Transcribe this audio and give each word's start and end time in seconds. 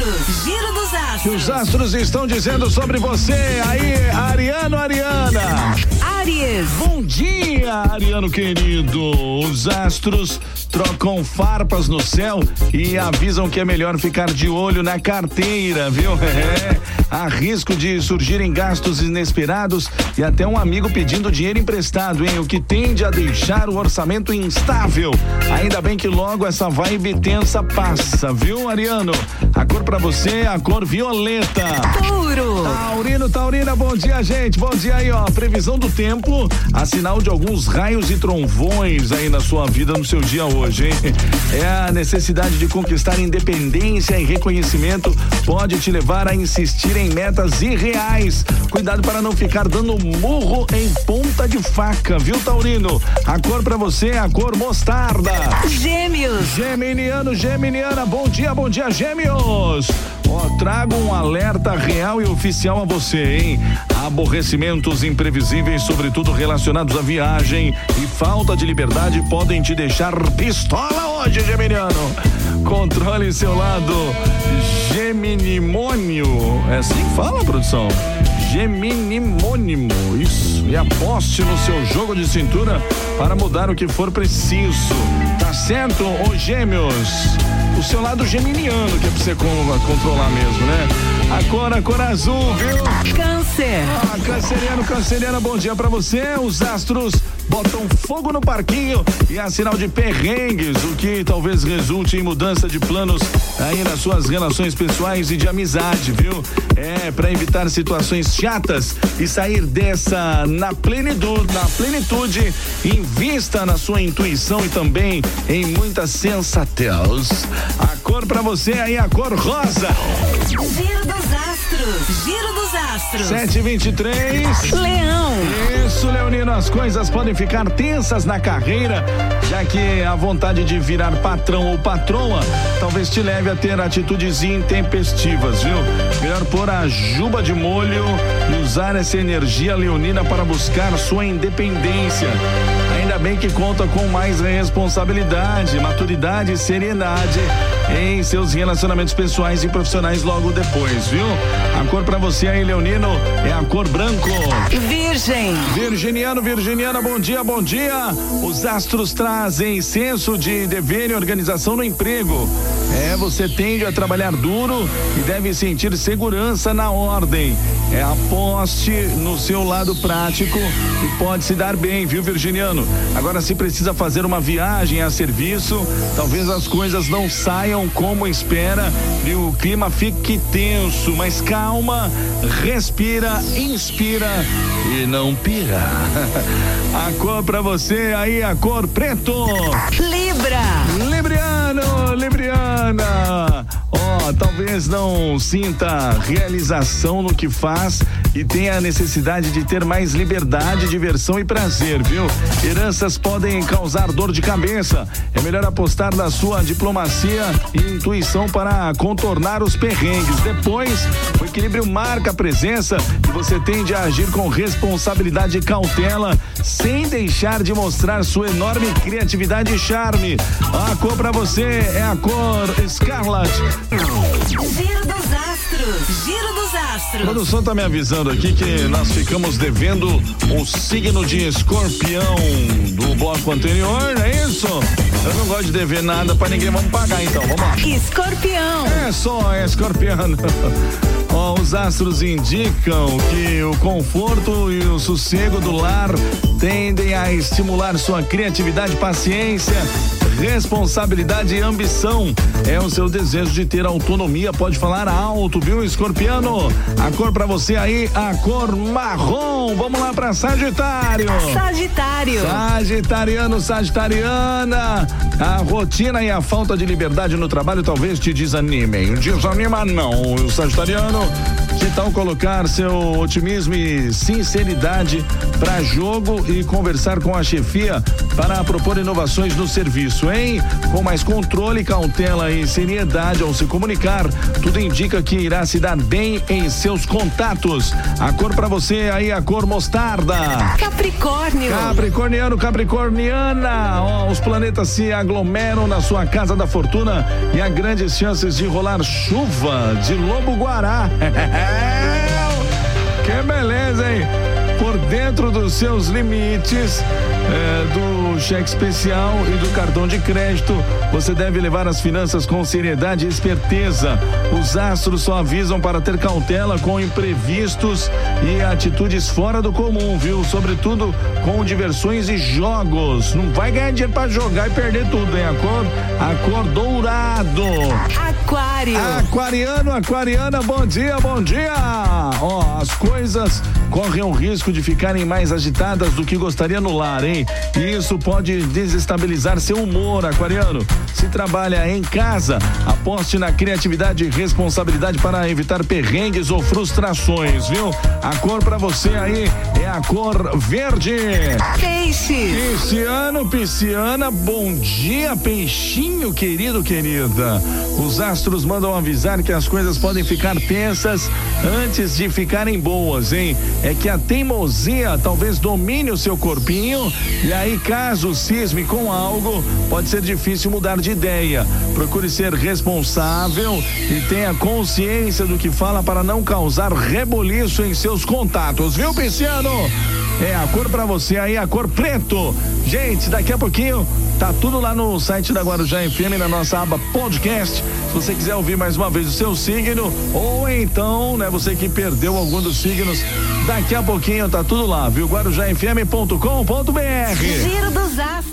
astros. 0.00 0.44
Giro 0.44 0.72
dos 0.72 0.94
astros. 0.94 1.34
Os 1.34 1.50
astros 1.50 1.94
estão 1.94 2.26
dizendo 2.26 2.70
sobre 2.70 2.98
você. 2.98 3.60
Aí, 3.66 4.10
Ariano, 4.10 4.76
Ariana. 4.76 5.74
Aries. 6.18 6.68
Bom 6.78 7.02
dia, 7.02 7.74
Ariano 7.90 8.30
querido. 8.30 9.10
Os 9.40 9.68
astros 9.68 10.40
trocam 10.70 11.24
farpas 11.24 11.88
no 11.88 12.00
céu 12.00 12.40
e 12.72 12.96
avisam 12.96 13.48
que 13.48 13.60
é 13.60 13.64
melhor 13.64 13.98
ficar 13.98 14.32
de 14.32 14.48
olho 14.48 14.82
na 14.82 14.98
carteira, 14.98 15.90
viu? 15.90 16.12
É. 16.30 16.80
Há 17.10 17.26
risco 17.26 17.74
de 17.74 18.00
surgirem 18.00 18.52
gastos 18.52 19.02
inesperados 19.02 19.90
e 20.16 20.22
até 20.22 20.46
um 20.46 20.56
amigo 20.56 20.88
pedindo 20.88 21.30
dinheiro 21.30 21.58
emprestado, 21.58 22.24
hein? 22.24 22.38
O 22.38 22.46
que 22.46 22.60
tende 22.60 23.04
a 23.04 23.10
deixar 23.10 23.68
o 23.68 23.76
orçamento 23.76 24.32
instável. 24.32 25.10
Ainda 25.52 25.80
bem 25.80 25.96
que 25.96 26.06
logo 26.06 26.46
essa 26.46 26.70
vibe 26.70 27.18
tensa 27.18 27.64
passa, 27.64 28.32
viu, 28.32 28.68
Ariano? 28.68 29.12
A 29.54 29.66
cor 29.66 29.82
pra 29.82 29.98
você 29.98 30.42
é 30.42 30.46
a 30.46 30.58
cor 30.60 30.84
violeta. 30.84 31.66
Touro. 31.98 32.62
Taurino, 32.62 33.28
Taurina, 33.28 33.74
bom 33.74 33.96
dia, 33.96 34.22
gente. 34.22 34.58
Bom 34.58 34.70
dia 34.70 34.96
aí, 34.96 35.10
ó. 35.10 35.24
Previsão 35.24 35.78
do 35.78 35.90
tempo, 35.90 36.48
a 36.72 36.86
sinal 36.86 37.20
de 37.20 37.28
alguns 37.28 37.66
raios 37.66 38.10
e 38.10 38.16
trovões 38.18 39.10
aí 39.10 39.28
na 39.28 39.40
sua 39.40 39.66
vida, 39.66 39.94
no 39.94 40.04
seu 40.04 40.20
dia 40.20 40.44
hoje, 40.44 40.59
hein? 40.68 40.92
É 41.52 41.88
a 41.88 41.92
necessidade 41.92 42.58
de 42.58 42.68
conquistar 42.68 43.18
independência 43.18 44.18
e 44.18 44.24
reconhecimento 44.24 45.14
pode 45.44 45.78
te 45.78 45.90
levar 45.90 46.28
a 46.28 46.34
insistir 46.34 46.96
em 46.96 47.10
metas 47.10 47.62
irreais. 47.62 48.44
Cuidado 48.70 49.02
para 49.02 49.22
não 49.22 49.32
ficar 49.32 49.66
dando 49.66 49.98
murro 49.98 50.66
em 50.74 50.92
ponta 51.04 51.48
de 51.48 51.58
faca, 51.58 52.18
viu, 52.18 52.38
Taurino? 52.40 53.00
A 53.26 53.38
cor 53.38 53.62
pra 53.62 53.76
você 53.76 54.10
é 54.10 54.18
a 54.18 54.28
cor 54.28 54.56
mostarda. 54.56 55.32
Gêmeos. 55.66 56.54
Geminiano, 56.54 57.34
Geminiana, 57.34 58.04
bom 58.04 58.28
dia, 58.28 58.54
bom 58.54 58.68
dia, 58.68 58.90
Gêmeos. 58.90 59.88
Ó, 60.28 60.56
trago 60.58 60.94
um 60.94 61.14
alerta 61.14 61.74
real 61.74 62.20
e 62.20 62.24
oficial 62.24 62.82
a 62.82 62.84
você, 62.84 63.38
hein? 63.38 63.60
Aborrecimentos 64.20 65.04
imprevisíveis, 65.04 65.82
sobretudo 65.82 66.32
relacionados 66.32 66.96
à 66.96 67.00
viagem 67.00 67.72
e 67.96 68.06
falta 68.08 68.56
de 68.56 68.66
liberdade, 68.66 69.22
podem 69.30 69.62
te 69.62 69.72
deixar 69.72 70.12
pistola 70.32 71.06
hoje, 71.22 71.38
Geminiano. 71.44 71.94
Controle 72.64 73.32
seu 73.32 73.54
lado 73.56 73.94
geminimônio. 74.92 76.26
É 76.72 76.78
assim 76.78 76.94
que 77.08 77.14
fala, 77.14 77.44
produção? 77.44 77.86
Geminimônimo, 78.50 79.94
isso. 80.20 80.64
E 80.66 80.74
aposte 80.76 81.42
no 81.42 81.56
seu 81.58 81.86
jogo 81.86 82.16
de 82.16 82.26
cintura 82.26 82.82
para 83.16 83.36
mudar 83.36 83.70
o 83.70 83.76
que 83.76 83.86
for 83.86 84.10
preciso. 84.10 84.92
Tá 85.38 85.54
certo, 85.54 86.04
ô 86.28 86.36
gêmeos? 86.36 87.36
O 87.78 87.82
seu 87.82 88.02
lado 88.02 88.26
geminiano 88.26 88.98
que 88.98 89.06
é 89.06 89.10
pra 89.10 89.18
você 89.20 89.34
con- 89.36 89.78
controlar 89.86 90.28
mesmo, 90.30 90.66
né? 90.66 90.88
A 91.30 91.44
cor, 91.48 91.72
a 91.72 91.80
cor 91.80 92.00
azul, 92.00 92.54
viu? 92.54 93.14
Câncer. 93.14 93.84
Ah, 94.02 94.18
canceriano, 94.26 94.84
canceriana, 94.84 95.38
bom 95.40 95.56
dia 95.56 95.76
pra 95.76 95.88
você. 95.88 96.34
Os 96.42 96.60
astros 96.60 97.14
botam 97.50 97.84
fogo 98.06 98.32
no 98.32 98.40
parquinho 98.40 99.04
e 99.28 99.36
há 99.36 99.50
sinal 99.50 99.76
de 99.76 99.88
perrengues, 99.88 100.76
o 100.84 100.94
que 100.94 101.24
talvez 101.24 101.64
resulte 101.64 102.16
em 102.16 102.22
mudança 102.22 102.68
de 102.68 102.78
planos 102.78 103.20
aí 103.58 103.82
nas 103.82 103.98
suas 103.98 104.28
relações 104.28 104.72
pessoais 104.72 105.32
e 105.32 105.36
de 105.36 105.48
amizade, 105.48 106.12
viu? 106.12 106.42
É, 106.76 107.10
pra 107.10 107.30
evitar 107.30 107.68
situações 107.68 108.34
chatas 108.34 108.94
e 109.18 109.26
sair 109.26 109.66
dessa 109.66 110.46
na 110.46 110.72
plenitude, 110.72 111.52
na 111.52 111.64
plenitude, 111.76 112.54
invista 112.84 113.66
na 113.66 113.76
sua 113.76 114.00
intuição 114.00 114.64
e 114.64 114.68
também 114.68 115.20
em 115.48 115.66
muita 115.66 116.06
sensatez. 116.06 117.44
A 117.80 117.96
cor 118.04 118.24
pra 118.26 118.42
você 118.42 118.74
aí, 118.74 118.96
a 118.96 119.08
cor 119.08 119.34
rosa. 119.34 119.88
Giro 121.70 121.84
dos 121.86 121.94
astros. 121.94 122.24
Giro 122.24 122.52
dos 122.52 122.74
astros. 122.74 123.26
723. 123.26 124.72
Leão. 124.72 125.34
Isso, 125.86 126.10
Leonino, 126.10 126.50
as 126.50 126.68
coisas 126.68 127.08
podem 127.08 127.32
ficar 127.32 127.68
tensas 127.70 128.24
na 128.24 128.40
carreira, 128.40 129.04
já 129.48 129.64
que 129.64 130.02
a 130.02 130.14
vontade 130.16 130.64
de 130.64 130.80
virar 130.80 131.12
patrão 131.16 131.66
ou 131.68 131.78
patroa 131.78 132.40
talvez 132.80 133.08
te 133.08 133.22
leve 133.22 133.50
a 133.50 133.54
ter 133.54 133.80
atitudes 133.80 134.42
intempestivas, 134.42 135.62
viu? 135.62 135.76
Melhor 136.20 136.44
pôr 136.46 136.68
a 136.68 136.88
juba 136.88 137.40
de 137.40 137.54
molho 137.54 138.04
e 138.52 138.62
usar 138.62 138.96
essa 138.96 139.16
energia 139.16 139.76
leonina 139.76 140.24
para 140.24 140.44
buscar 140.44 140.96
sua 140.98 141.24
independência. 141.24 142.28
Ainda 142.98 143.16
bem 143.16 143.36
que 143.36 143.50
conta 143.52 143.86
com 143.86 144.08
mais 144.08 144.40
responsabilidade, 144.40 145.78
maturidade 145.78 146.52
e 146.52 146.58
seriedade 146.58 147.40
em 147.98 148.22
seus 148.22 148.52
relacionamentos 148.52 149.14
pessoais 149.14 149.64
e 149.64 149.68
profissionais 149.68 150.22
logo 150.22 150.52
depois, 150.52 151.08
viu? 151.08 151.26
A 151.78 151.84
cor 151.84 152.04
pra 152.04 152.18
você 152.18 152.48
aí, 152.48 152.62
Leonino, 152.62 153.08
é 153.44 153.52
a 153.52 153.62
cor 153.64 153.88
branco. 153.88 154.28
Virgem. 154.88 155.54
Virginiano, 155.74 156.42
Virginiana, 156.42 157.00
bom 157.02 157.18
dia, 157.18 157.42
bom 157.42 157.62
dia. 157.62 158.08
Os 158.42 158.64
astros 158.64 159.12
trazem 159.12 159.80
senso 159.80 160.38
de 160.38 160.66
dever 160.66 161.10
e 161.10 161.14
organização 161.14 161.76
no 161.76 161.84
emprego. 161.84 162.48
É, 162.92 163.16
você 163.16 163.48
tende 163.48 163.84
a 163.84 163.92
trabalhar 163.92 164.32
duro 164.32 164.88
e 165.16 165.20
deve 165.20 165.54
sentir 165.54 165.96
segurança 165.96 166.74
na 166.74 166.90
ordem. 166.90 167.56
É, 167.92 168.02
aposte 168.02 168.90
no 169.18 169.38
seu 169.38 169.64
lado 169.64 169.94
prático 169.96 170.58
e 170.58 171.18
pode 171.18 171.44
se 171.44 171.54
dar 171.54 171.76
bem, 171.76 172.06
viu, 172.06 172.22
Virginiano? 172.22 172.86
Agora, 173.16 173.40
se 173.40 173.54
precisa 173.54 173.92
fazer 173.94 174.24
uma 174.24 174.40
viagem 174.40 175.02
a 175.02 175.10
serviço, 175.10 175.84
talvez 176.14 176.48
as 176.48 176.68
coisas 176.68 177.08
não 177.08 177.28
saiam 177.28 177.79
como 177.88 178.26
espera 178.26 178.92
e 179.24 179.34
o 179.34 179.52
clima 179.52 179.90
fique 179.90 180.38
tenso, 180.52 181.14
mas 181.16 181.40
calma, 181.40 182.10
respira, 182.62 183.40
inspira 183.56 184.28
e 184.92 185.06
não 185.06 185.34
pira. 185.34 185.80
A 186.92 187.12
cor 187.12 187.42
pra 187.44 187.60
você 187.60 188.12
aí, 188.16 188.42
a 188.42 188.54
cor 188.56 188.88
preto. 188.88 189.32
Libra. 189.98 190.60
Libriano, 191.08 192.14
Libriana. 192.16 193.64
Ó, 193.92 194.32
talvez 194.32 194.88
não 194.88 195.38
sinta 195.38 196.10
realização 196.26 197.22
no 197.22 197.32
que 197.32 197.48
faz 197.48 198.02
e 198.34 198.44
tenha 198.44 198.76
a 198.76 198.80
necessidade 198.80 199.50
de 199.50 199.64
ter 199.64 199.84
mais 199.84 200.12
liberdade, 200.12 200.88
diversão 200.88 201.38
e 201.38 201.44
prazer, 201.44 202.02
viu? 202.02 202.26
Heranças 202.64 203.18
podem 203.18 203.62
causar 203.62 204.12
dor 204.12 204.32
de 204.32 204.40
cabeça. 204.40 205.08
É 205.34 205.40
melhor 205.40 205.64
apostar 205.64 206.14
na 206.14 206.30
sua 206.30 206.62
diplomacia 206.62 207.44
e 207.74 207.96
intuição 207.96 208.48
para 208.48 208.92
contornar 208.96 209.62
os 209.62 209.76
perrengues. 209.76 210.40
Depois, 210.40 211.00
o 211.40 211.44
equilíbrio 211.44 211.86
marca 211.86 212.30
a 212.30 212.34
presença 212.34 212.96
e 213.28 213.32
você 213.32 213.58
tende 213.60 213.94
a 213.94 214.02
agir 214.02 214.30
com 214.30 214.48
responsabilidade 214.48 215.58
e 215.58 215.62
cautela, 215.62 216.38
sem 216.62 217.08
deixar 217.08 217.62
de 217.62 217.72
mostrar 217.74 218.24
sua 218.24 218.48
enorme 218.48 218.92
criatividade 219.02 219.74
e 219.74 219.78
charme. 219.78 220.36
A 220.72 220.96
cor 220.96 221.16
pra 221.16 221.32
você 221.32 221.62
é 221.62 222.02
a 222.02 222.16
cor 222.16 222.68
Scarlet. 222.88 223.50
Astros. 227.00 227.22
produção 227.22 227.62
tá 227.62 227.74
me 227.74 227.82
avisando 227.82 228.30
aqui 228.30 228.52
que 228.52 228.82
nós 228.88 229.10
ficamos 229.10 229.56
devendo 229.56 230.06
o 230.50 230.66
signo 230.66 231.24
de 231.24 231.46
escorpião 231.46 232.34
do 232.92 233.14
bloco 233.16 233.50
anterior, 233.52 234.14
é 234.22 234.44
isso? 234.44 234.66
Eu 234.66 235.34
não 235.34 235.46
gosto 235.46 235.64
de 235.64 235.72
dever 235.72 236.02
nada 236.02 236.34
pra 236.34 236.48
ninguém, 236.48 236.70
vamos 236.70 236.90
pagar 236.90 237.22
então, 237.22 237.42
vamos 237.42 237.60
lá. 237.60 237.76
Escorpião. 237.76 238.86
É 239.06 239.12
só, 239.12 239.54
é 239.54 239.64
escorpiano. 239.64 240.36
Ó, 241.32 241.54
os 241.60 241.74
astros 241.74 242.22
indicam 242.22 243.06
que 243.30 243.62
o 243.62 243.76
conforto 243.76 244.72
e 244.72 244.80
o 244.80 244.98
sossego 244.98 245.60
do 245.60 245.70
lar 245.70 246.10
tendem 246.58 247.14
a 247.14 247.32
estimular 247.32 247.96
sua 247.98 248.22
criatividade, 248.22 248.96
paciência, 248.96 249.76
responsabilidade 250.38 251.54
e 251.54 251.60
ambição. 251.60 252.34
É 252.66 252.78
o 252.78 252.90
seu 252.90 253.08
desejo 253.08 253.50
de 253.52 253.64
ter 253.64 253.86
autonomia, 253.86 254.52
pode 254.52 254.78
falar 254.78 255.08
alto, 255.08 255.60
viu, 255.60 255.84
escorpiano? 255.84 256.68
A 256.98 257.10
cor 257.16 257.32
pra 257.32 257.46
você 257.46 257.76
aí, 257.76 258.10
a 258.14 258.34
cor 258.36 258.74
marrom. 258.74 259.74
Vamos 259.76 260.00
lá 260.00 260.12
pra 260.12 260.32
Sagitário. 260.32 261.28
Sagitário. 261.52 262.40
Sagitariano, 262.42 263.60
Sagitariana, 263.60 265.06
a 265.38 265.56
rotina 265.56 266.22
e 266.22 266.30
a 266.30 266.40
falta 266.40 266.76
de 266.76 266.84
liberdade 266.86 267.36
no 267.36 267.48
trabalho 267.48 267.82
talvez 267.82 268.18
te 268.18 268.32
desanimem. 268.32 269.14
Desanima 269.14 269.84
não, 269.84 270.34
o 270.34 270.50
Sagitariano. 270.50 271.20
Que 271.78 271.90
tal 271.94 272.10
colocar 272.10 272.68
seu 272.68 273.18
otimismo 273.18 273.74
e 273.74 274.12
sinceridade 274.12 275.24
para 275.58 275.82
jogo 275.82 276.44
e 276.50 276.64
conversar 276.64 277.20
com 277.20 277.34
a 277.34 277.42
chefia 277.42 278.02
para 278.36 278.62
propor 278.64 278.98
inovações 278.98 279.54
no 279.56 279.68
serviço, 279.68 280.30
hein? 280.30 280.60
Com 280.92 281.02
mais 281.02 281.22
controle, 281.22 281.84
cautela 281.84 282.50
e 282.50 282.66
seriedade 282.66 283.42
ao 283.42 283.52
se 283.52 283.66
comunicar, 283.66 284.26
tudo 284.62 284.80
indica 284.80 285.22
que 285.22 285.36
irá 285.36 285.64
se 285.66 285.78
dar 285.78 285.96
bem 285.96 286.42
em 286.48 286.68
seus 286.70 287.04
contatos. 287.04 287.92
A 288.18 288.32
cor 288.32 288.54
para 288.54 288.68
você 288.68 289.10
aí, 289.12 289.30
a 289.30 289.42
cor 289.42 289.66
mostarda. 289.66 290.36
Capricórnio. 290.78 291.70
Capricorniano, 291.70 292.58
Capricorniana. 292.58 294.02
Ó, 294.02 294.30
os 294.30 294.40
planetas 294.40 294.88
se 294.88 295.12
aglomeram 295.12 295.86
na 295.86 296.00
sua 296.00 296.26
casa 296.26 296.56
da 296.56 296.66
fortuna 296.66 297.26
e 297.54 297.60
há 297.60 297.68
grandes 297.68 298.16
chances 298.16 298.56
de 298.56 298.66
rolar 298.66 299.02
chuva 299.02 299.94
de 300.06 300.14
lobo 300.14 300.56
guará. 300.56 301.08
que 303.24 303.42
beleza, 303.42 304.12
hein? 304.12 304.49
Por 304.80 304.96
dentro 304.96 305.50
dos 305.50 305.74
seus 305.74 306.08
limites 306.08 307.00
é, 307.00 307.84
do 307.92 308.40
cheque 308.40 308.68
especial 308.70 309.34
e 309.46 309.58
do 309.58 309.68
cartão 309.74 310.08
de 310.08 310.18
crédito, 310.18 310.74
você 311.12 311.34
deve 311.34 311.60
levar 311.60 311.86
as 311.86 312.00
finanças 312.00 312.46
com 312.46 312.64
seriedade 312.64 313.26
e 313.26 313.28
esperteza. 313.28 314.18
Os 314.58 314.78
astros 314.78 315.22
só 315.22 315.38
avisam 315.38 315.78
para 315.78 316.00
ter 316.00 316.16
cautela 316.16 316.78
com 316.78 316.98
imprevistos 316.98 318.10
e 318.42 318.62
atitudes 318.62 319.28
fora 319.28 319.60
do 319.60 319.70
comum, 319.72 320.16
viu? 320.16 320.42
Sobretudo 320.44 321.14
com 321.44 321.62
diversões 321.62 322.30
e 322.30 322.38
jogos. 322.38 323.34
Não 323.34 323.50
vai 323.52 323.70
ganhar 323.70 323.90
dinheiro 323.90 324.12
para 324.12 324.28
jogar 324.28 324.68
e 324.68 324.70
perder 324.70 325.06
tudo, 325.10 325.36
hein? 325.36 325.44
A 325.44 325.54
cor, 325.54 325.86
a 326.18 326.34
cor 326.50 326.64
dourado. 326.72 327.64
Aquário. 328.16 328.96
Aquariano, 329.18 329.92
aquariana, 329.92 330.62
bom 330.62 330.86
dia, 330.86 331.18
bom 331.20 331.42
dia. 331.42 331.74
Ó, 332.40 332.78
as 332.80 332.90
coisas 332.94 333.62
correm 333.90 334.22
o 334.22 334.30
risco 334.30 334.69
de 334.72 334.82
ficarem 334.82 335.24
mais 335.24 335.52
agitadas 335.52 336.12
do 336.14 336.24
que 336.24 336.36
gostaria 336.36 336.80
no 336.80 336.96
lar, 336.96 337.24
hein? 337.24 337.46
E 337.76 337.96
isso 337.96 338.18
pode 338.18 338.62
desestabilizar 338.62 339.60
seu 339.60 339.76
humor, 339.82 340.24
aquariano. 340.24 340.84
Se 341.14 341.28
trabalha 341.28 341.88
em 341.88 342.02
casa, 342.02 342.58
aposte 342.86 343.38
na 343.38 343.52
criatividade 343.52 344.24
e 344.24 344.30
responsabilidade 344.30 345.18
para 345.18 345.48
evitar 345.48 345.84
perrengues 345.84 346.50
ou 346.50 346.62
frustrações, 346.62 347.68
viu? 347.68 347.90
A 348.22 348.36
cor 348.36 348.62
para 348.62 348.78
você 348.78 349.10
aí 349.10 349.50
a 349.90 350.00
cor 350.00 350.56
verde. 350.56 351.16
Peixe. 351.80 352.54
Pisciano, 352.78 353.48
pisciana, 353.48 354.30
bom 354.30 354.72
dia, 354.74 355.36
peixinho 355.36 356.32
querido, 356.32 356.82
querida. 356.82 357.60
Os 357.98 358.20
astros 358.20 358.64
mandam 358.64 358.94
avisar 358.94 359.42
que 359.42 359.52
as 359.52 359.66
coisas 359.66 359.98
podem 359.98 360.22
ficar 360.22 360.54
tensas 360.60 361.28
antes 361.82 362.16
de 362.16 362.28
ficarem 362.30 362.78
boas, 362.78 363.32
hein? 363.32 363.56
É 363.82 363.92
que 363.92 364.08
a 364.08 364.16
teimosia 364.16 365.18
talvez 365.18 365.58
domine 365.58 366.12
o 366.12 366.16
seu 366.16 366.36
corpinho 366.36 367.12
e 367.42 367.52
aí, 367.52 367.76
caso 367.78 368.34
cisme 368.34 368.84
com 368.84 369.10
algo, 369.10 369.62
pode 369.88 370.08
ser 370.08 370.22
difícil 370.22 370.70
mudar 370.70 371.00
de 371.00 371.10
ideia. 371.10 371.66
Procure 371.94 372.30
ser 372.30 372.54
responsável 372.54 373.82
e 374.08 374.20
tenha 374.28 374.54
consciência 374.54 375.44
do 375.44 375.58
que 375.58 375.70
fala 375.70 376.02
para 376.02 376.22
não 376.22 376.44
causar 376.44 376.92
reboliço 376.92 377.82
em 377.82 377.92
seus 377.92 378.24
contatos, 378.24 378.96
viu, 378.96 379.12
Pisciano? 379.12 379.79
É 380.40 380.54
a 380.54 380.66
cor 380.68 380.88
para 380.88 381.04
você 381.04 381.36
aí, 381.38 381.56
a 381.56 381.66
cor 381.66 381.86
preto. 381.86 382.54
Gente, 382.86 383.28
daqui 383.28 383.52
a 383.52 383.58
pouquinho 383.58 384.06
tá 384.38 384.54
tudo 384.58 384.80
lá 384.80 384.94
no 384.94 385.20
site 385.20 385.52
da 385.52 385.60
Guarujá 385.62 385.98
FM, 386.08 386.38
na 386.38 386.48
nossa 386.48 386.78
aba 386.78 386.98
podcast. 387.12 387.76
Se 387.76 388.14
você 388.14 388.34
quiser 388.34 388.54
ouvir 388.54 388.76
mais 388.76 388.96
uma 388.96 389.10
vez 389.10 389.28
o 389.28 389.32
seu 389.32 389.54
signo, 389.54 390.10
ou 390.32 390.66
então, 390.68 391.36
né, 391.36 391.50
você 391.50 391.76
que 391.76 391.88
perdeu 391.88 392.36
algum 392.36 392.62
dos 392.62 392.78
signos, 392.78 393.22
daqui 393.66 393.94
a 393.94 394.02
pouquinho 394.02 394.48
tá 394.48 394.64
tudo 394.64 394.86
lá, 394.86 395.10
viu? 395.10 395.26
guarujafm.com.br. 395.26 396.38
Giro 397.42 397.90
dos 397.90 398.18
astros. 398.18 398.49